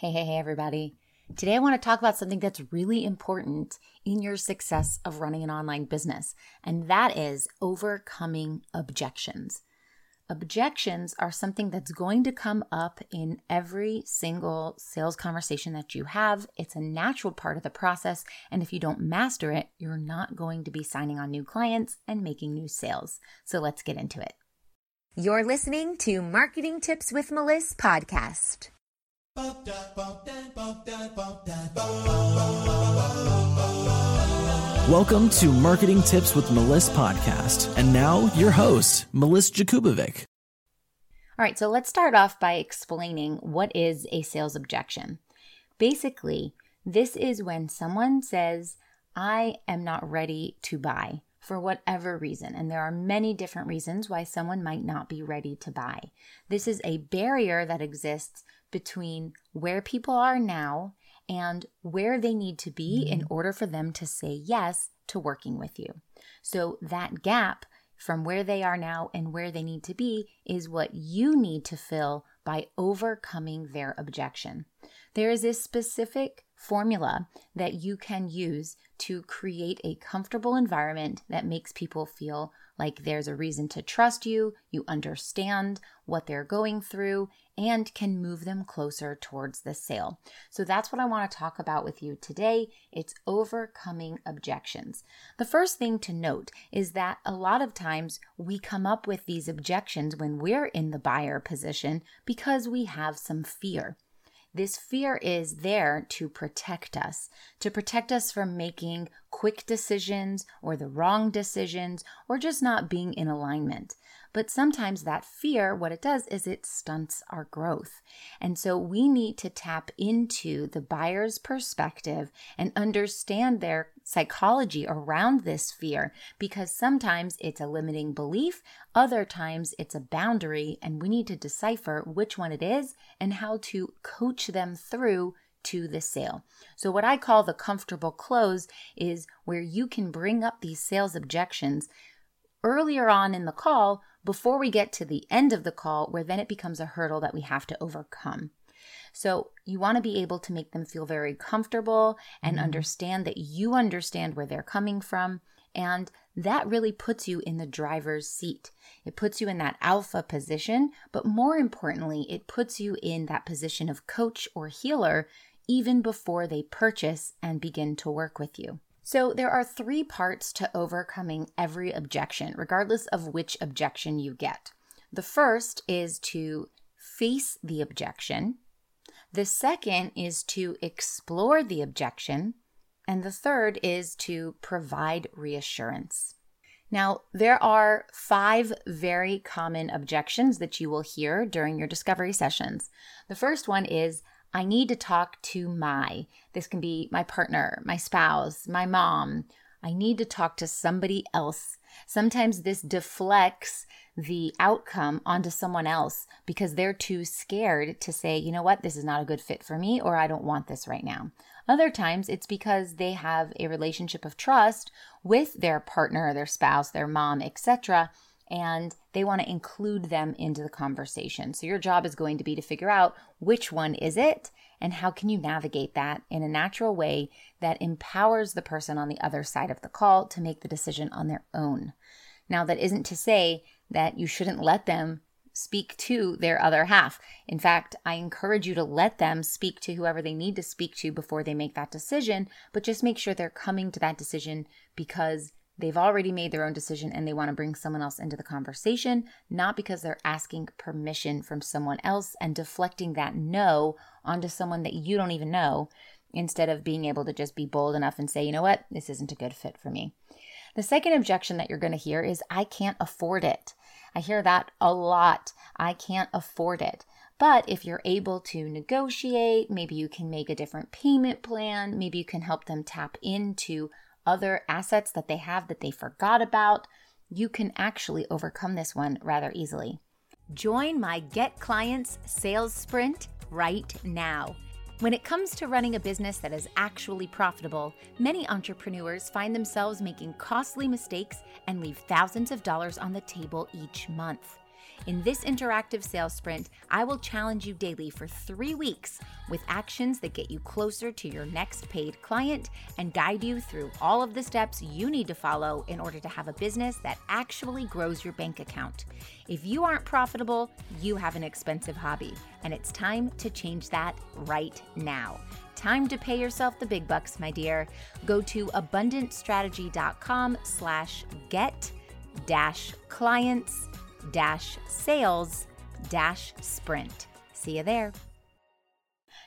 Hey, 0.00 0.12
hey, 0.12 0.24
hey, 0.24 0.38
everybody. 0.38 0.96
Today, 1.36 1.56
I 1.56 1.58
want 1.58 1.74
to 1.74 1.84
talk 1.86 1.98
about 1.98 2.16
something 2.16 2.40
that's 2.40 2.72
really 2.72 3.04
important 3.04 3.78
in 4.02 4.22
your 4.22 4.38
success 4.38 4.98
of 5.04 5.20
running 5.20 5.42
an 5.42 5.50
online 5.50 5.84
business, 5.84 6.34
and 6.64 6.88
that 6.88 7.18
is 7.18 7.46
overcoming 7.60 8.62
objections. 8.72 9.60
Objections 10.30 11.14
are 11.18 11.30
something 11.30 11.68
that's 11.68 11.92
going 11.92 12.24
to 12.24 12.32
come 12.32 12.64
up 12.72 13.00
in 13.12 13.42
every 13.50 14.02
single 14.06 14.74
sales 14.78 15.16
conversation 15.16 15.74
that 15.74 15.94
you 15.94 16.04
have. 16.04 16.46
It's 16.56 16.76
a 16.76 16.80
natural 16.80 17.34
part 17.34 17.58
of 17.58 17.62
the 17.62 17.68
process, 17.68 18.24
and 18.50 18.62
if 18.62 18.72
you 18.72 18.80
don't 18.80 19.00
master 19.00 19.52
it, 19.52 19.68
you're 19.76 19.98
not 19.98 20.34
going 20.34 20.64
to 20.64 20.70
be 20.70 20.82
signing 20.82 21.18
on 21.18 21.30
new 21.30 21.44
clients 21.44 21.98
and 22.08 22.22
making 22.22 22.54
new 22.54 22.68
sales. 22.68 23.20
So 23.44 23.58
let's 23.58 23.82
get 23.82 23.98
into 23.98 24.18
it. 24.18 24.32
You're 25.14 25.44
listening 25.44 25.98
to 25.98 26.22
Marketing 26.22 26.80
Tips 26.80 27.12
with 27.12 27.30
Melissa 27.30 27.76
podcast. 27.76 28.70
Welcome 34.88 35.30
to 35.30 35.52
Marketing 35.52 36.02
Tips 36.02 36.34
with 36.34 36.50
Melissa 36.50 36.90
podcast. 36.92 37.72
And 37.78 37.92
now 37.92 38.28
your 38.34 38.50
host, 38.50 39.06
Melissa 39.12 39.52
Jakubovic. 39.52 40.24
All 41.38 41.44
right, 41.44 41.56
so 41.56 41.68
let's 41.68 41.88
start 41.88 42.14
off 42.14 42.40
by 42.40 42.54
explaining 42.54 43.36
what 43.36 43.70
is 43.74 44.04
a 44.10 44.22
sales 44.22 44.56
objection. 44.56 45.20
Basically, 45.78 46.54
this 46.84 47.14
is 47.14 47.40
when 47.40 47.68
someone 47.68 48.22
says, 48.22 48.76
I 49.14 49.56
am 49.68 49.84
not 49.84 50.10
ready 50.10 50.56
to 50.62 50.76
buy 50.76 51.22
for 51.38 51.58
whatever 51.60 52.18
reason. 52.18 52.54
And 52.54 52.70
there 52.70 52.82
are 52.82 52.90
many 52.90 53.32
different 53.32 53.68
reasons 53.68 54.10
why 54.10 54.24
someone 54.24 54.62
might 54.62 54.84
not 54.84 55.08
be 55.08 55.22
ready 55.22 55.56
to 55.56 55.70
buy. 55.70 56.10
This 56.48 56.68
is 56.68 56.80
a 56.84 56.98
barrier 56.98 57.64
that 57.64 57.80
exists 57.80 58.44
between 58.70 59.32
where 59.52 59.82
people 59.82 60.14
are 60.14 60.38
now 60.38 60.94
and 61.28 61.66
where 61.82 62.20
they 62.20 62.34
need 62.34 62.58
to 62.58 62.70
be 62.70 63.06
in 63.08 63.20
mm-hmm. 63.20 63.32
order 63.32 63.52
for 63.52 63.66
them 63.66 63.92
to 63.92 64.06
say 64.06 64.32
yes 64.44 64.90
to 65.06 65.18
working 65.18 65.58
with 65.58 65.78
you. 65.78 65.86
So 66.42 66.78
that 66.82 67.22
gap 67.22 67.66
from 67.96 68.24
where 68.24 68.42
they 68.42 68.62
are 68.62 68.76
now 68.76 69.10
and 69.12 69.32
where 69.32 69.50
they 69.50 69.62
need 69.62 69.82
to 69.84 69.94
be 69.94 70.28
is 70.46 70.68
what 70.68 70.94
you 70.94 71.36
need 71.36 71.64
to 71.66 71.76
fill 71.76 72.24
by 72.44 72.66
overcoming 72.78 73.68
their 73.72 73.94
objection. 73.98 74.64
There 75.14 75.30
is 75.30 75.44
a 75.44 75.52
specific 75.52 76.44
formula 76.54 77.28
that 77.54 77.74
you 77.74 77.96
can 77.96 78.28
use 78.28 78.76
to 78.98 79.22
create 79.22 79.80
a 79.84 79.96
comfortable 79.96 80.56
environment 80.56 81.22
that 81.28 81.46
makes 81.46 81.72
people 81.72 82.06
feel 82.06 82.52
like 82.80 83.04
there's 83.04 83.28
a 83.28 83.36
reason 83.36 83.68
to 83.68 83.82
trust 83.82 84.24
you, 84.24 84.54
you 84.70 84.84
understand 84.88 85.80
what 86.06 86.26
they're 86.26 86.44
going 86.44 86.80
through, 86.80 87.28
and 87.58 87.92
can 87.92 88.22
move 88.22 88.46
them 88.46 88.64
closer 88.64 89.18
towards 89.20 89.60
the 89.60 89.74
sale. 89.74 90.18
So 90.48 90.64
that's 90.64 90.90
what 90.90 90.98
I 90.98 91.04
want 91.04 91.30
to 91.30 91.36
talk 91.36 91.58
about 91.58 91.84
with 91.84 92.02
you 92.02 92.16
today. 92.18 92.68
It's 92.90 93.14
overcoming 93.26 94.18
objections. 94.24 95.04
The 95.38 95.44
first 95.44 95.78
thing 95.78 95.98
to 95.98 96.14
note 96.14 96.52
is 96.72 96.92
that 96.92 97.18
a 97.26 97.34
lot 97.34 97.60
of 97.60 97.74
times 97.74 98.18
we 98.38 98.58
come 98.58 98.86
up 98.86 99.06
with 99.06 99.26
these 99.26 99.46
objections 99.46 100.16
when 100.16 100.38
we're 100.38 100.66
in 100.66 100.90
the 100.90 100.98
buyer 100.98 101.38
position 101.38 102.02
because 102.24 102.66
we 102.66 102.86
have 102.86 103.18
some 103.18 103.44
fear. 103.44 103.98
This 104.52 104.76
fear 104.76 105.16
is 105.16 105.56
there 105.56 106.04
to 106.10 106.28
protect 106.28 106.96
us, 106.96 107.30
to 107.60 107.70
protect 107.70 108.10
us 108.10 108.32
from 108.32 108.56
making 108.56 109.08
quick 109.30 109.64
decisions 109.64 110.44
or 110.60 110.76
the 110.76 110.88
wrong 110.88 111.30
decisions 111.30 112.02
or 112.28 112.36
just 112.36 112.62
not 112.62 112.90
being 112.90 113.14
in 113.14 113.28
alignment. 113.28 113.94
But 114.32 114.50
sometimes 114.50 115.02
that 115.02 115.24
fear, 115.24 115.74
what 115.74 115.90
it 115.90 116.00
does 116.00 116.28
is 116.28 116.46
it 116.46 116.64
stunts 116.64 117.22
our 117.30 117.44
growth. 117.50 118.00
And 118.40 118.58
so 118.58 118.78
we 118.78 119.08
need 119.08 119.36
to 119.38 119.50
tap 119.50 119.90
into 119.98 120.68
the 120.68 120.80
buyer's 120.80 121.38
perspective 121.38 122.30
and 122.56 122.72
understand 122.76 123.60
their 123.60 123.88
psychology 124.04 124.86
around 124.88 125.42
this 125.42 125.72
fear 125.72 126.12
because 126.38 126.70
sometimes 126.70 127.36
it's 127.40 127.60
a 127.60 127.66
limiting 127.66 128.12
belief, 128.12 128.62
other 128.94 129.24
times 129.24 129.74
it's 129.78 129.94
a 129.94 130.00
boundary, 130.00 130.78
and 130.80 131.02
we 131.02 131.08
need 131.08 131.26
to 131.26 131.36
decipher 131.36 132.02
which 132.06 132.38
one 132.38 132.52
it 132.52 132.62
is 132.62 132.94
and 133.20 133.34
how 133.34 133.58
to 133.62 133.94
coach 134.02 134.46
them 134.48 134.76
through 134.76 135.34
to 135.62 135.86
the 135.86 136.00
sale. 136.00 136.44
So, 136.76 136.90
what 136.90 137.04
I 137.04 137.16
call 137.16 137.42
the 137.42 137.54
comfortable 137.54 138.12
close 138.12 138.66
is 138.96 139.26
where 139.44 139.60
you 139.60 139.86
can 139.86 140.10
bring 140.10 140.42
up 140.42 140.60
these 140.60 140.80
sales 140.80 141.14
objections 141.14 141.88
earlier 142.62 143.08
on 143.08 143.34
in 143.34 143.44
the 143.44 143.52
call 143.52 144.02
before 144.24 144.58
we 144.58 144.70
get 144.70 144.92
to 144.92 145.04
the 145.04 145.26
end 145.30 145.52
of 145.52 145.64
the 145.64 145.72
call, 145.72 146.06
where 146.10 146.24
then 146.24 146.40
it 146.40 146.48
becomes 146.48 146.80
a 146.80 146.86
hurdle 146.86 147.20
that 147.20 147.34
we 147.34 147.40
have 147.42 147.66
to 147.68 147.82
overcome. 147.82 148.50
So, 149.12 149.50
you 149.64 149.78
want 149.78 149.96
to 149.96 150.02
be 150.02 150.20
able 150.22 150.38
to 150.40 150.52
make 150.52 150.72
them 150.72 150.84
feel 150.84 151.06
very 151.06 151.34
comfortable 151.34 152.18
and 152.42 152.56
mm-hmm. 152.56 152.64
understand 152.64 153.24
that 153.24 153.38
you 153.38 153.74
understand 153.74 154.34
where 154.34 154.46
they're 154.46 154.62
coming 154.62 155.00
from. 155.00 155.40
And 155.74 156.10
that 156.36 156.66
really 156.66 156.92
puts 156.92 157.28
you 157.28 157.42
in 157.46 157.56
the 157.56 157.66
driver's 157.66 158.28
seat. 158.28 158.70
It 159.04 159.16
puts 159.16 159.40
you 159.40 159.48
in 159.48 159.58
that 159.58 159.76
alpha 159.80 160.22
position, 160.22 160.90
but 161.12 161.26
more 161.26 161.56
importantly, 161.56 162.26
it 162.28 162.46
puts 162.46 162.80
you 162.80 162.96
in 163.02 163.26
that 163.26 163.46
position 163.46 163.88
of 163.88 164.06
coach 164.06 164.48
or 164.54 164.68
healer 164.68 165.28
even 165.68 166.02
before 166.02 166.46
they 166.46 166.62
purchase 166.62 167.34
and 167.42 167.60
begin 167.60 167.94
to 167.96 168.10
work 168.10 168.38
with 168.38 168.58
you. 168.58 168.80
So, 169.02 169.32
there 169.32 169.50
are 169.50 169.64
three 169.64 170.04
parts 170.04 170.52
to 170.54 170.70
overcoming 170.76 171.50
every 171.56 171.90
objection, 171.90 172.54
regardless 172.56 173.06
of 173.08 173.28
which 173.28 173.56
objection 173.60 174.18
you 174.18 174.34
get. 174.34 174.72
The 175.12 175.22
first 175.22 175.82
is 175.88 176.18
to 176.20 176.68
face 176.96 177.58
the 177.62 177.80
objection, 177.80 178.58
the 179.32 179.44
second 179.44 180.10
is 180.16 180.42
to 180.44 180.76
explore 180.82 181.62
the 181.62 181.82
objection, 181.82 182.54
and 183.06 183.22
the 183.22 183.30
third 183.30 183.78
is 183.82 184.16
to 184.16 184.56
provide 184.60 185.28
reassurance. 185.32 186.34
Now, 186.90 187.20
there 187.32 187.62
are 187.62 188.06
five 188.12 188.72
very 188.88 189.38
common 189.38 189.88
objections 189.90 190.58
that 190.58 190.80
you 190.80 190.90
will 190.90 191.02
hear 191.02 191.46
during 191.46 191.78
your 191.78 191.86
discovery 191.86 192.32
sessions. 192.32 192.90
The 193.28 193.36
first 193.36 193.68
one 193.68 193.84
is 193.84 194.22
I 194.52 194.64
need 194.64 194.88
to 194.88 194.96
talk 194.96 195.40
to 195.42 195.68
my. 195.68 196.26
This 196.52 196.66
can 196.66 196.80
be 196.80 197.08
my 197.12 197.22
partner, 197.22 197.82
my 197.84 197.96
spouse, 197.96 198.66
my 198.66 198.86
mom. 198.86 199.44
I 199.82 199.92
need 199.92 200.18
to 200.18 200.24
talk 200.24 200.56
to 200.58 200.66
somebody 200.66 201.24
else. 201.32 201.78
Sometimes 202.06 202.62
this 202.62 202.82
deflects 202.82 203.86
the 204.16 204.52
outcome 204.58 205.22
onto 205.24 205.48
someone 205.48 205.86
else 205.86 206.26
because 206.44 206.74
they're 206.74 206.92
too 206.92 207.24
scared 207.24 208.00
to 208.02 208.12
say, 208.12 208.36
you 208.36 208.52
know 208.52 208.62
what, 208.62 208.82
this 208.82 208.96
is 208.96 209.04
not 209.04 209.22
a 209.22 209.24
good 209.24 209.40
fit 209.40 209.62
for 209.62 209.78
me, 209.78 210.00
or 210.00 210.16
I 210.16 210.26
don't 210.26 210.44
want 210.44 210.66
this 210.66 210.86
right 210.86 211.04
now. 211.04 211.30
Other 211.66 211.90
times 211.90 212.28
it's 212.28 212.46
because 212.46 212.96
they 212.96 213.12
have 213.12 213.52
a 213.58 213.68
relationship 213.68 214.24
of 214.24 214.36
trust 214.36 214.90
with 215.22 215.54
their 215.54 215.80
partner, 215.80 216.34
their 216.34 216.46
spouse, 216.46 216.90
their 216.90 217.06
mom, 217.06 217.40
etc 217.40 218.10
and 218.50 218.94
they 219.12 219.24
want 219.24 219.40
to 219.40 219.50
include 219.50 220.06
them 220.06 220.34
into 220.38 220.62
the 220.62 220.68
conversation. 220.68 221.54
So 221.54 221.66
your 221.66 221.78
job 221.78 222.04
is 222.04 222.14
going 222.14 222.38
to 222.38 222.44
be 222.44 222.56
to 222.56 222.62
figure 222.62 222.90
out 222.90 223.14
which 223.38 223.70
one 223.70 223.94
is 223.94 224.16
it 224.16 224.50
and 224.80 224.94
how 224.94 225.10
can 225.10 225.28
you 225.28 225.38
navigate 225.38 225.94
that 225.94 226.22
in 226.30 226.42
a 226.42 226.48
natural 226.48 226.96
way 226.96 227.30
that 227.60 227.80
empowers 227.80 228.54
the 228.54 228.62
person 228.62 228.98
on 228.98 229.08
the 229.08 229.20
other 229.20 229.42
side 229.42 229.70
of 229.70 229.80
the 229.82 229.88
call 229.88 230.26
to 230.28 230.40
make 230.40 230.60
the 230.60 230.68
decision 230.68 231.08
on 231.10 231.28
their 231.28 231.44
own. 231.54 231.92
Now 232.48 232.64
that 232.64 232.78
isn't 232.78 233.04
to 233.04 233.16
say 233.16 233.64
that 233.90 234.18
you 234.18 234.26
shouldn't 234.26 234.62
let 234.62 234.86
them 234.86 235.20
speak 235.52 235.96
to 235.96 236.36
their 236.36 236.60
other 236.62 236.86
half. 236.86 237.20
In 237.46 237.58
fact, 237.58 237.96
I 238.06 238.14
encourage 238.14 238.66
you 238.66 238.74
to 238.74 238.84
let 238.84 239.18
them 239.18 239.42
speak 239.42 239.80
to 239.80 239.94
whoever 239.94 240.22
they 240.22 240.34
need 240.34 240.56
to 240.56 240.62
speak 240.62 240.94
to 240.96 241.12
before 241.12 241.42
they 241.42 241.54
make 241.54 241.74
that 241.74 241.90
decision, 241.90 242.48
but 242.72 242.84
just 242.84 243.02
make 243.02 243.18
sure 243.18 243.34
they're 243.34 243.50
coming 243.50 243.92
to 243.92 244.00
that 244.00 244.16
decision 244.16 244.66
because 244.96 245.52
They've 245.80 245.96
already 245.96 246.30
made 246.30 246.52
their 246.52 246.64
own 246.64 246.72
decision 246.72 247.10
and 247.12 247.26
they 247.26 247.32
want 247.32 247.48
to 247.48 247.54
bring 247.54 247.74
someone 247.74 248.02
else 248.02 248.18
into 248.18 248.36
the 248.36 248.42
conversation, 248.42 249.24
not 249.48 249.76
because 249.76 250.02
they're 250.02 250.18
asking 250.24 250.68
permission 250.76 251.42
from 251.42 251.60
someone 251.62 251.98
else 252.04 252.36
and 252.40 252.54
deflecting 252.54 253.14
that 253.14 253.34
no 253.34 253.96
onto 254.24 254.48
someone 254.48 254.82
that 254.82 254.94
you 254.94 255.16
don't 255.16 255.30
even 255.30 255.50
know, 255.50 255.88
instead 256.32 256.68
of 256.68 256.84
being 256.84 257.04
able 257.06 257.24
to 257.24 257.32
just 257.32 257.56
be 257.56 257.66
bold 257.66 257.96
enough 257.96 258.18
and 258.18 258.30
say, 258.30 258.44
you 258.44 258.52
know 258.52 258.62
what, 258.62 258.84
this 258.90 259.10
isn't 259.10 259.32
a 259.32 259.36
good 259.36 259.54
fit 259.54 259.76
for 259.76 259.90
me. 259.90 260.12
The 260.76 260.82
second 260.82 261.14
objection 261.14 261.56
that 261.56 261.68
you're 261.68 261.78
going 261.78 261.92
to 261.92 261.98
hear 261.98 262.22
is, 262.22 262.42
I 262.48 262.64
can't 262.64 262.96
afford 263.00 263.42
it. 263.42 263.74
I 264.14 264.20
hear 264.20 264.42
that 264.42 264.70
a 264.80 264.94
lot. 264.94 265.52
I 265.76 265.94
can't 265.94 266.28
afford 266.32 266.82
it. 266.82 267.04
But 267.38 267.68
if 267.68 267.84
you're 267.84 268.02
able 268.04 268.40
to 268.40 268.68
negotiate, 268.68 269.70
maybe 269.70 269.94
you 269.94 270.08
can 270.08 270.30
make 270.30 270.50
a 270.50 270.54
different 270.54 270.92
payment 270.92 271.42
plan, 271.42 271.98
maybe 271.98 272.18
you 272.18 272.24
can 272.24 272.42
help 272.42 272.66
them 272.66 272.84
tap 272.84 273.16
into 273.22 273.90
other 274.26 274.62
assets 274.68 275.12
that 275.12 275.28
they 275.28 275.38
have 275.38 275.68
that 275.68 275.80
they 275.80 275.90
forgot 275.90 276.42
about, 276.42 276.86
you 277.28 277.48
can 277.48 277.72
actually 277.76 278.26
overcome 278.30 278.74
this 278.74 278.94
one 278.94 279.18
rather 279.22 279.52
easily. 279.54 279.98
Join 280.54 281.00
my 281.00 281.20
Get 281.20 281.58
Clients 281.60 282.18
Sales 282.26 282.74
Sprint 282.74 283.28
right 283.50 283.92
now. 284.04 284.56
When 285.00 285.14
it 285.14 285.24
comes 285.24 285.52
to 285.52 285.66
running 285.66 285.94
a 285.94 286.00
business 286.00 286.38
that 286.38 286.52
is 286.52 286.68
actually 286.76 287.26
profitable, 287.26 287.94
many 288.18 288.46
entrepreneurs 288.48 289.30
find 289.30 289.54
themselves 289.54 290.02
making 290.02 290.34
costly 290.34 290.86
mistakes 290.86 291.38
and 291.68 291.80
leave 291.80 291.96
thousands 291.96 292.50
of 292.50 292.62
dollars 292.62 292.98
on 292.98 293.14
the 293.14 293.22
table 293.22 293.66
each 293.72 294.08
month. 294.10 294.59
In 295.06 295.22
this 295.22 295.44
interactive 295.44 296.04
sales 296.04 296.34
sprint, 296.34 296.68
I 296.90 297.04
will 297.04 297.18
challenge 297.18 297.66
you 297.66 297.72
daily 297.72 298.10
for 298.10 298.28
three 298.28 298.74
weeks 298.74 299.18
with 299.48 299.62
actions 299.66 300.20
that 300.20 300.34
get 300.34 300.50
you 300.50 300.58
closer 300.60 301.10
to 301.10 301.28
your 301.28 301.46
next 301.46 301.88
paid 301.88 302.20
client 302.20 302.68
and 302.98 303.12
guide 303.12 303.42
you 303.42 303.60
through 303.60 303.90
all 304.00 304.22
of 304.22 304.34
the 304.34 304.42
steps 304.42 304.82
you 304.82 305.10
need 305.10 305.26
to 305.28 305.34
follow 305.34 305.84
in 305.88 306.00
order 306.00 306.20
to 306.20 306.28
have 306.28 306.48
a 306.48 306.52
business 306.52 306.96
that 306.98 307.18
actually 307.28 307.86
grows 307.86 308.22
your 308.24 308.34
bank 308.34 308.60
account. 308.60 309.06
If 309.48 309.64
you 309.64 309.84
aren't 309.84 310.04
profitable, 310.04 310.70
you 311.00 311.16
have 311.16 311.34
an 311.34 311.44
expensive 311.44 311.96
hobby, 311.96 312.34
and 312.62 312.74
it's 312.74 312.92
time 312.92 313.30
to 313.38 313.48
change 313.48 313.88
that 313.88 314.16
right 314.36 314.80
now. 314.96 315.40
Time 315.76 316.08
to 316.08 316.18
pay 316.18 316.38
yourself 316.38 316.78
the 316.78 316.86
big 316.86 317.08
bucks, 317.08 317.40
my 317.40 317.50
dear. 317.50 317.88
Go 318.26 318.42
to 318.42 318.66
abundantstrategy.com 318.66 320.58
slash 320.62 321.24
get 321.48 321.90
dash 322.46 322.94
clients 323.08 323.88
sales 324.88 325.66
sprint. 326.60 327.26
See 327.52 327.76
you 327.76 327.82
there. 327.82 328.12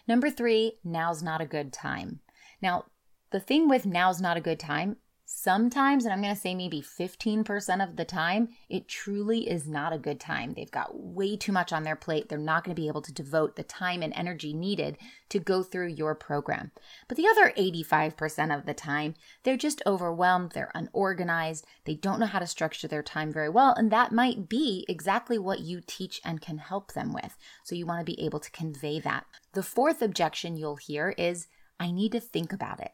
Number 0.08 0.30
three, 0.30 0.74
now's 0.84 1.24
not 1.24 1.42
a 1.42 1.46
good 1.46 1.72
time. 1.72 2.20
Now, 2.62 2.86
the 3.32 3.40
thing 3.40 3.68
with 3.68 3.86
now's 3.86 4.22
not 4.22 4.38
a 4.38 4.42
good 4.42 4.60
time 4.60 4.98
sometimes, 5.44 6.06
and 6.06 6.14
I'm 6.14 6.22
going 6.22 6.34
to 6.34 6.40
say 6.40 6.56
maybe 6.56 6.82
15% 6.82 7.84
of 7.84 7.98
the 7.98 8.06
time, 8.06 8.48
it 8.70 8.88
truly 8.88 9.50
is 9.50 9.68
not 9.68 9.92
a 9.92 9.98
good 9.98 10.18
time. 10.18 10.54
They've 10.54 10.72
got 10.72 10.98
way 10.98 11.36
too 11.36 11.52
much 11.52 11.74
on 11.74 11.84
their 11.84 11.98
plate. 11.98 12.30
They're 12.30 12.38
not 12.38 12.64
going 12.64 12.74
to 12.74 12.82
be 12.82 12.88
able 12.88 13.02
to 13.02 13.12
devote 13.12 13.58
the 13.58 13.64
time 13.64 14.02
and 14.02 14.14
energy 14.16 14.54
needed 14.54 14.98
to 15.30 15.40
go 15.40 15.62
through 15.62 15.88
your 15.88 16.16
program. 16.16 16.72
But 17.10 17.18
the 17.18 17.28
other 17.28 17.52
85% 17.58 18.58
of 18.58 18.66
the 18.66 18.74
time, 18.74 19.16
they're 19.44 19.58
just 19.58 19.84
overwhelmed, 19.86 20.54
they're 20.54 20.72
unorganized, 20.74 21.66
they 21.84 21.96
don't 21.96 22.22
know 22.22 22.26
how 22.26 22.40
to 22.40 22.48
structure 22.48 22.88
their 22.88 23.04
time 23.04 23.34
very 23.34 23.50
well, 23.50 23.74
and 23.74 23.92
that 23.92 24.14
might 24.14 24.48
be 24.48 24.86
exactly 24.88 25.38
what 25.38 25.60
you 25.60 25.82
teach 25.86 26.22
and 26.24 26.40
can 26.40 26.58
help 26.58 26.94
them 26.94 27.12
with. 27.12 27.36
So 27.66 27.76
you 27.76 27.86
want 27.86 28.00
to 28.00 28.06
be 28.06 28.24
able 28.24 28.40
to 28.40 28.52
convey 28.52 29.02
that. 29.02 29.26
The 29.52 29.64
fourth 29.64 30.02
objection 30.02 30.56
you'll 30.56 30.78
hear 30.78 31.14
is, 31.18 31.48
I 31.82 31.92
need 31.92 32.14
to 32.14 32.22
think 32.22 32.54
about 32.54 32.80
it. 32.80 32.92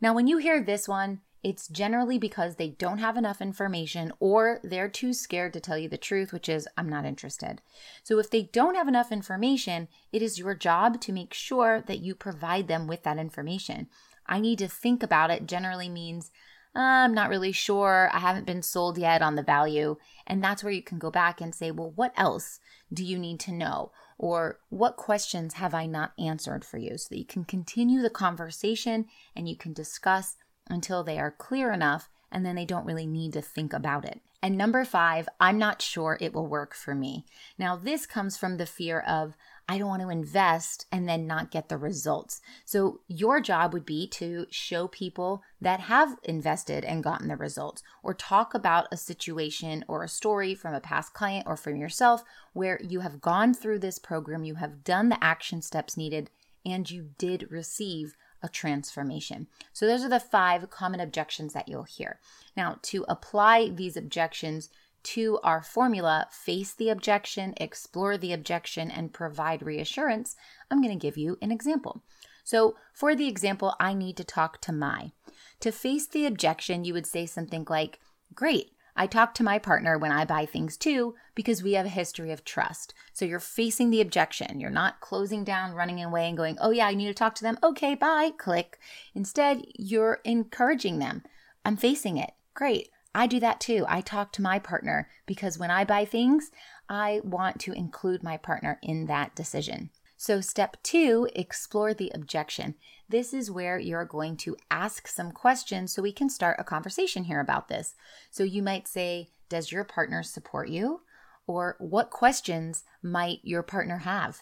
Now, 0.00 0.14
when 0.14 0.28
you 0.28 0.38
hear 0.38 0.62
this 0.62 0.86
one, 0.86 1.22
it's 1.42 1.68
generally 1.68 2.18
because 2.18 2.56
they 2.56 2.70
don't 2.70 2.98
have 2.98 3.16
enough 3.16 3.40
information 3.40 4.12
or 4.18 4.60
they're 4.64 4.88
too 4.88 5.12
scared 5.12 5.52
to 5.52 5.60
tell 5.60 5.78
you 5.78 5.88
the 5.88 5.96
truth, 5.96 6.32
which 6.32 6.48
is, 6.48 6.66
I'm 6.76 6.88
not 6.88 7.04
interested. 7.04 7.62
So, 8.02 8.18
if 8.18 8.30
they 8.30 8.42
don't 8.42 8.74
have 8.74 8.88
enough 8.88 9.12
information, 9.12 9.88
it 10.12 10.22
is 10.22 10.38
your 10.38 10.54
job 10.54 11.00
to 11.02 11.12
make 11.12 11.32
sure 11.32 11.82
that 11.86 12.00
you 12.00 12.14
provide 12.14 12.66
them 12.66 12.86
with 12.86 13.04
that 13.04 13.18
information. 13.18 13.88
I 14.26 14.40
need 14.40 14.58
to 14.58 14.68
think 14.68 15.02
about 15.02 15.30
it 15.30 15.46
generally 15.46 15.88
means, 15.88 16.30
uh, 16.76 16.80
I'm 16.80 17.14
not 17.14 17.30
really 17.30 17.52
sure. 17.52 18.10
I 18.12 18.18
haven't 18.18 18.46
been 18.46 18.62
sold 18.62 18.98
yet 18.98 19.22
on 19.22 19.36
the 19.36 19.42
value. 19.42 19.96
And 20.26 20.44
that's 20.44 20.62
where 20.62 20.72
you 20.72 20.82
can 20.82 20.98
go 20.98 21.10
back 21.10 21.40
and 21.40 21.54
say, 21.54 21.70
well, 21.70 21.92
what 21.94 22.12
else 22.16 22.60
do 22.92 23.04
you 23.04 23.18
need 23.18 23.40
to 23.40 23.52
know? 23.52 23.90
Or 24.18 24.58
what 24.68 24.96
questions 24.96 25.54
have 25.54 25.74
I 25.74 25.86
not 25.86 26.12
answered 26.18 26.64
for 26.64 26.78
you? 26.78 26.98
So 26.98 27.08
that 27.10 27.18
you 27.18 27.24
can 27.24 27.44
continue 27.44 28.02
the 28.02 28.10
conversation 28.10 29.06
and 29.34 29.48
you 29.48 29.56
can 29.56 29.72
discuss 29.72 30.36
until 30.68 31.02
they 31.02 31.18
are 31.18 31.30
clear 31.30 31.72
enough 31.72 32.08
and 32.30 32.44
then 32.44 32.56
they 32.56 32.64
don't 32.64 32.86
really 32.86 33.06
need 33.06 33.32
to 33.32 33.42
think 33.42 33.72
about 33.72 34.04
it. 34.04 34.20
And 34.40 34.56
number 34.56 34.84
five, 34.84 35.28
I'm 35.40 35.58
not 35.58 35.82
sure 35.82 36.16
it 36.20 36.32
will 36.32 36.46
work 36.46 36.74
for 36.74 36.94
me. 36.94 37.24
Now, 37.58 37.74
this 37.74 38.06
comes 38.06 38.36
from 38.36 38.56
the 38.56 38.66
fear 38.66 39.00
of, 39.00 39.36
I 39.68 39.78
don't 39.78 39.88
want 39.88 40.02
to 40.02 40.10
invest 40.10 40.86
and 40.92 41.08
then 41.08 41.26
not 41.26 41.50
get 41.50 41.68
the 41.68 41.76
results. 41.76 42.40
So, 42.64 43.00
your 43.08 43.40
job 43.40 43.72
would 43.72 43.84
be 43.84 44.06
to 44.10 44.46
show 44.50 44.86
people 44.86 45.42
that 45.60 45.80
have 45.80 46.16
invested 46.22 46.84
and 46.84 47.02
gotten 47.02 47.26
the 47.26 47.36
results, 47.36 47.82
or 48.02 48.14
talk 48.14 48.54
about 48.54 48.86
a 48.92 48.96
situation 48.96 49.84
or 49.88 50.04
a 50.04 50.08
story 50.08 50.54
from 50.54 50.72
a 50.72 50.80
past 50.80 51.14
client 51.14 51.44
or 51.48 51.56
from 51.56 51.76
yourself 51.76 52.22
where 52.52 52.80
you 52.82 53.00
have 53.00 53.20
gone 53.20 53.52
through 53.52 53.80
this 53.80 53.98
program, 53.98 54.44
you 54.44 54.54
have 54.54 54.84
done 54.84 55.08
the 55.08 55.22
action 55.22 55.62
steps 55.62 55.96
needed, 55.96 56.30
and 56.64 56.88
you 56.90 57.10
did 57.18 57.50
receive 57.50 58.14
a 58.42 58.48
transformation. 58.48 59.46
So, 59.72 59.86
those 59.86 60.04
are 60.04 60.08
the 60.08 60.20
five 60.20 60.70
common 60.70 61.00
objections 61.00 61.52
that 61.52 61.68
you'll 61.68 61.84
hear. 61.84 62.20
Now, 62.56 62.78
to 62.82 63.04
apply 63.08 63.70
these 63.70 63.96
objections 63.96 64.70
to 65.04 65.38
our 65.42 65.62
formula, 65.62 66.26
face 66.30 66.74
the 66.74 66.90
objection, 66.90 67.54
explore 67.56 68.18
the 68.18 68.32
objection, 68.32 68.90
and 68.90 69.12
provide 69.12 69.62
reassurance, 69.62 70.36
I'm 70.70 70.82
going 70.82 70.96
to 70.96 71.06
give 71.06 71.16
you 71.16 71.38
an 71.40 71.50
example. 71.50 72.02
So, 72.44 72.76
for 72.92 73.14
the 73.14 73.28
example, 73.28 73.74
I 73.78 73.94
need 73.94 74.16
to 74.16 74.24
talk 74.24 74.60
to 74.62 74.72
my. 74.72 75.12
To 75.60 75.70
face 75.70 76.06
the 76.06 76.26
objection, 76.26 76.84
you 76.84 76.94
would 76.94 77.06
say 77.06 77.26
something 77.26 77.66
like, 77.68 78.00
Great, 78.34 78.72
I 78.98 79.06
talk 79.06 79.32
to 79.34 79.44
my 79.44 79.60
partner 79.60 79.96
when 79.96 80.10
I 80.10 80.24
buy 80.24 80.44
things 80.44 80.76
too 80.76 81.14
because 81.36 81.62
we 81.62 81.74
have 81.74 81.86
a 81.86 81.90
history 81.90 82.32
of 82.32 82.44
trust. 82.44 82.94
So 83.12 83.24
you're 83.24 83.38
facing 83.38 83.90
the 83.90 84.00
objection. 84.00 84.58
You're 84.58 84.70
not 84.70 85.00
closing 85.00 85.44
down, 85.44 85.72
running 85.72 86.02
away, 86.02 86.28
and 86.28 86.36
going, 86.36 86.58
oh, 86.60 86.70
yeah, 86.70 86.88
I 86.88 86.94
need 86.94 87.06
to 87.06 87.14
talk 87.14 87.36
to 87.36 87.44
them. 87.44 87.58
Okay, 87.62 87.94
bye, 87.94 88.32
click. 88.36 88.80
Instead, 89.14 89.62
you're 89.78 90.18
encouraging 90.24 90.98
them. 90.98 91.22
I'm 91.64 91.76
facing 91.76 92.16
it. 92.16 92.32
Great. 92.54 92.88
I 93.14 93.28
do 93.28 93.38
that 93.38 93.60
too. 93.60 93.84
I 93.88 94.00
talk 94.00 94.32
to 94.32 94.42
my 94.42 94.58
partner 94.58 95.08
because 95.26 95.58
when 95.58 95.70
I 95.70 95.84
buy 95.84 96.04
things, 96.04 96.50
I 96.88 97.20
want 97.22 97.60
to 97.60 97.72
include 97.72 98.24
my 98.24 98.36
partner 98.36 98.80
in 98.82 99.06
that 99.06 99.36
decision. 99.36 99.90
So, 100.16 100.40
step 100.40 100.76
two, 100.82 101.28
explore 101.36 101.94
the 101.94 102.10
objection. 102.12 102.74
This 103.08 103.32
is 103.32 103.50
where 103.50 103.78
you're 103.78 104.04
going 104.04 104.36
to 104.38 104.56
ask 104.70 105.08
some 105.08 105.32
questions 105.32 105.92
so 105.92 106.02
we 106.02 106.12
can 106.12 106.28
start 106.28 106.56
a 106.58 106.64
conversation 106.64 107.24
here 107.24 107.40
about 107.40 107.68
this. 107.68 107.94
So, 108.30 108.42
you 108.42 108.62
might 108.62 108.86
say, 108.86 109.30
Does 109.48 109.72
your 109.72 109.84
partner 109.84 110.22
support 110.22 110.68
you? 110.68 111.00
Or 111.46 111.76
what 111.78 112.10
questions 112.10 112.84
might 113.02 113.38
your 113.42 113.62
partner 113.62 113.98
have? 113.98 114.40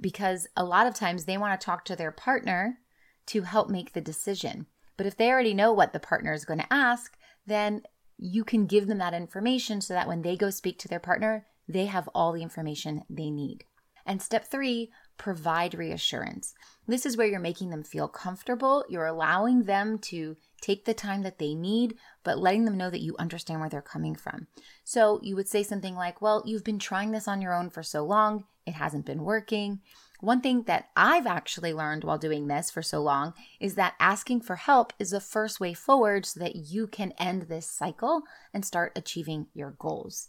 Because 0.00 0.46
a 0.56 0.64
lot 0.64 0.86
of 0.86 0.94
times 0.94 1.24
they 1.24 1.36
want 1.36 1.60
to 1.60 1.64
talk 1.64 1.84
to 1.86 1.96
their 1.96 2.12
partner 2.12 2.78
to 3.26 3.42
help 3.42 3.68
make 3.68 3.92
the 3.92 4.00
decision. 4.00 4.66
But 4.96 5.06
if 5.06 5.16
they 5.16 5.30
already 5.30 5.54
know 5.54 5.72
what 5.72 5.92
the 5.92 6.00
partner 6.00 6.32
is 6.32 6.44
going 6.44 6.60
to 6.60 6.72
ask, 6.72 7.16
then 7.46 7.82
you 8.16 8.44
can 8.44 8.66
give 8.66 8.86
them 8.86 8.98
that 8.98 9.14
information 9.14 9.80
so 9.80 9.94
that 9.94 10.06
when 10.06 10.22
they 10.22 10.36
go 10.36 10.50
speak 10.50 10.78
to 10.80 10.88
their 10.88 11.00
partner, 11.00 11.46
they 11.68 11.86
have 11.86 12.08
all 12.14 12.32
the 12.32 12.42
information 12.42 13.02
they 13.10 13.30
need. 13.30 13.64
And 14.06 14.22
step 14.22 14.46
three, 14.46 14.90
provide 15.18 15.74
reassurance. 15.74 16.54
This 16.86 17.04
is 17.04 17.16
where 17.16 17.26
you're 17.26 17.40
making 17.40 17.70
them 17.70 17.82
feel 17.82 18.08
comfortable. 18.08 18.84
You're 18.88 19.06
allowing 19.06 19.64
them 19.64 19.98
to 19.98 20.36
take 20.62 20.84
the 20.84 20.94
time 20.94 21.22
that 21.22 21.38
they 21.38 21.54
need, 21.54 21.96
but 22.24 22.38
letting 22.38 22.64
them 22.64 22.78
know 22.78 22.88
that 22.88 23.02
you 23.02 23.14
understand 23.18 23.60
where 23.60 23.68
they're 23.68 23.82
coming 23.82 24.14
from. 24.14 24.46
So 24.84 25.20
you 25.22 25.36
would 25.36 25.48
say 25.48 25.62
something 25.62 25.94
like, 25.94 26.22
Well, 26.22 26.42
you've 26.46 26.64
been 26.64 26.78
trying 26.78 27.10
this 27.10 27.28
on 27.28 27.42
your 27.42 27.54
own 27.54 27.68
for 27.68 27.82
so 27.82 28.04
long, 28.04 28.44
it 28.64 28.74
hasn't 28.74 29.04
been 29.04 29.24
working. 29.24 29.80
One 30.20 30.40
thing 30.40 30.64
that 30.64 30.88
I've 30.96 31.26
actually 31.26 31.72
learned 31.72 32.02
while 32.02 32.18
doing 32.18 32.48
this 32.48 32.70
for 32.70 32.82
so 32.82 33.00
long 33.00 33.34
is 33.60 33.76
that 33.76 33.94
asking 34.00 34.40
for 34.40 34.56
help 34.56 34.92
is 34.98 35.10
the 35.10 35.20
first 35.20 35.60
way 35.60 35.74
forward 35.74 36.26
so 36.26 36.40
that 36.40 36.56
you 36.56 36.88
can 36.88 37.12
end 37.18 37.42
this 37.42 37.70
cycle 37.70 38.22
and 38.52 38.64
start 38.64 38.92
achieving 38.96 39.46
your 39.54 39.70
goals. 39.78 40.28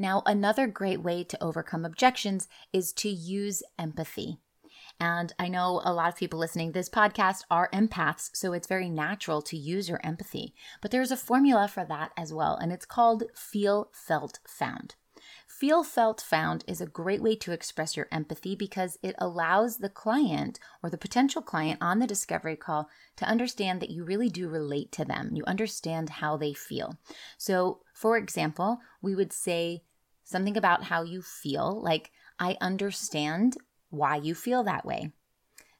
Now, 0.00 0.22
another 0.24 0.66
great 0.66 1.02
way 1.02 1.24
to 1.24 1.44
overcome 1.44 1.84
objections 1.84 2.48
is 2.72 2.90
to 2.94 3.10
use 3.10 3.62
empathy. 3.78 4.38
And 4.98 5.30
I 5.38 5.48
know 5.48 5.82
a 5.84 5.92
lot 5.92 6.08
of 6.08 6.16
people 6.16 6.38
listening 6.38 6.68
to 6.68 6.72
this 6.72 6.88
podcast 6.88 7.42
are 7.50 7.68
empaths, 7.70 8.30
so 8.32 8.54
it's 8.54 8.66
very 8.66 8.88
natural 8.88 9.42
to 9.42 9.58
use 9.58 9.90
your 9.90 10.00
empathy. 10.02 10.54
But 10.80 10.90
there's 10.90 11.10
a 11.10 11.18
formula 11.18 11.68
for 11.68 11.84
that 11.84 12.12
as 12.16 12.32
well, 12.32 12.56
and 12.56 12.72
it's 12.72 12.86
called 12.86 13.24
feel, 13.34 13.90
felt, 13.92 14.38
found. 14.46 14.94
Feel, 15.46 15.84
felt, 15.84 16.22
found 16.22 16.64
is 16.66 16.80
a 16.80 16.86
great 16.86 17.20
way 17.20 17.36
to 17.36 17.52
express 17.52 17.94
your 17.94 18.08
empathy 18.10 18.56
because 18.56 18.96
it 19.02 19.14
allows 19.18 19.76
the 19.76 19.90
client 19.90 20.58
or 20.82 20.88
the 20.88 20.96
potential 20.96 21.42
client 21.42 21.78
on 21.82 21.98
the 21.98 22.06
discovery 22.06 22.56
call 22.56 22.88
to 23.16 23.26
understand 23.26 23.82
that 23.82 23.90
you 23.90 24.02
really 24.02 24.30
do 24.30 24.48
relate 24.48 24.92
to 24.92 25.04
them. 25.04 25.32
You 25.34 25.44
understand 25.44 26.08
how 26.08 26.38
they 26.38 26.54
feel. 26.54 26.96
So, 27.36 27.80
for 27.92 28.16
example, 28.16 28.78
we 29.02 29.14
would 29.14 29.32
say, 29.34 29.82
something 30.30 30.56
about 30.56 30.84
how 30.84 31.02
you 31.02 31.20
feel, 31.22 31.80
like, 31.82 32.10
I 32.38 32.56
understand 32.60 33.56
why 33.90 34.16
you 34.16 34.34
feel 34.34 34.62
that 34.64 34.86
way. 34.86 35.12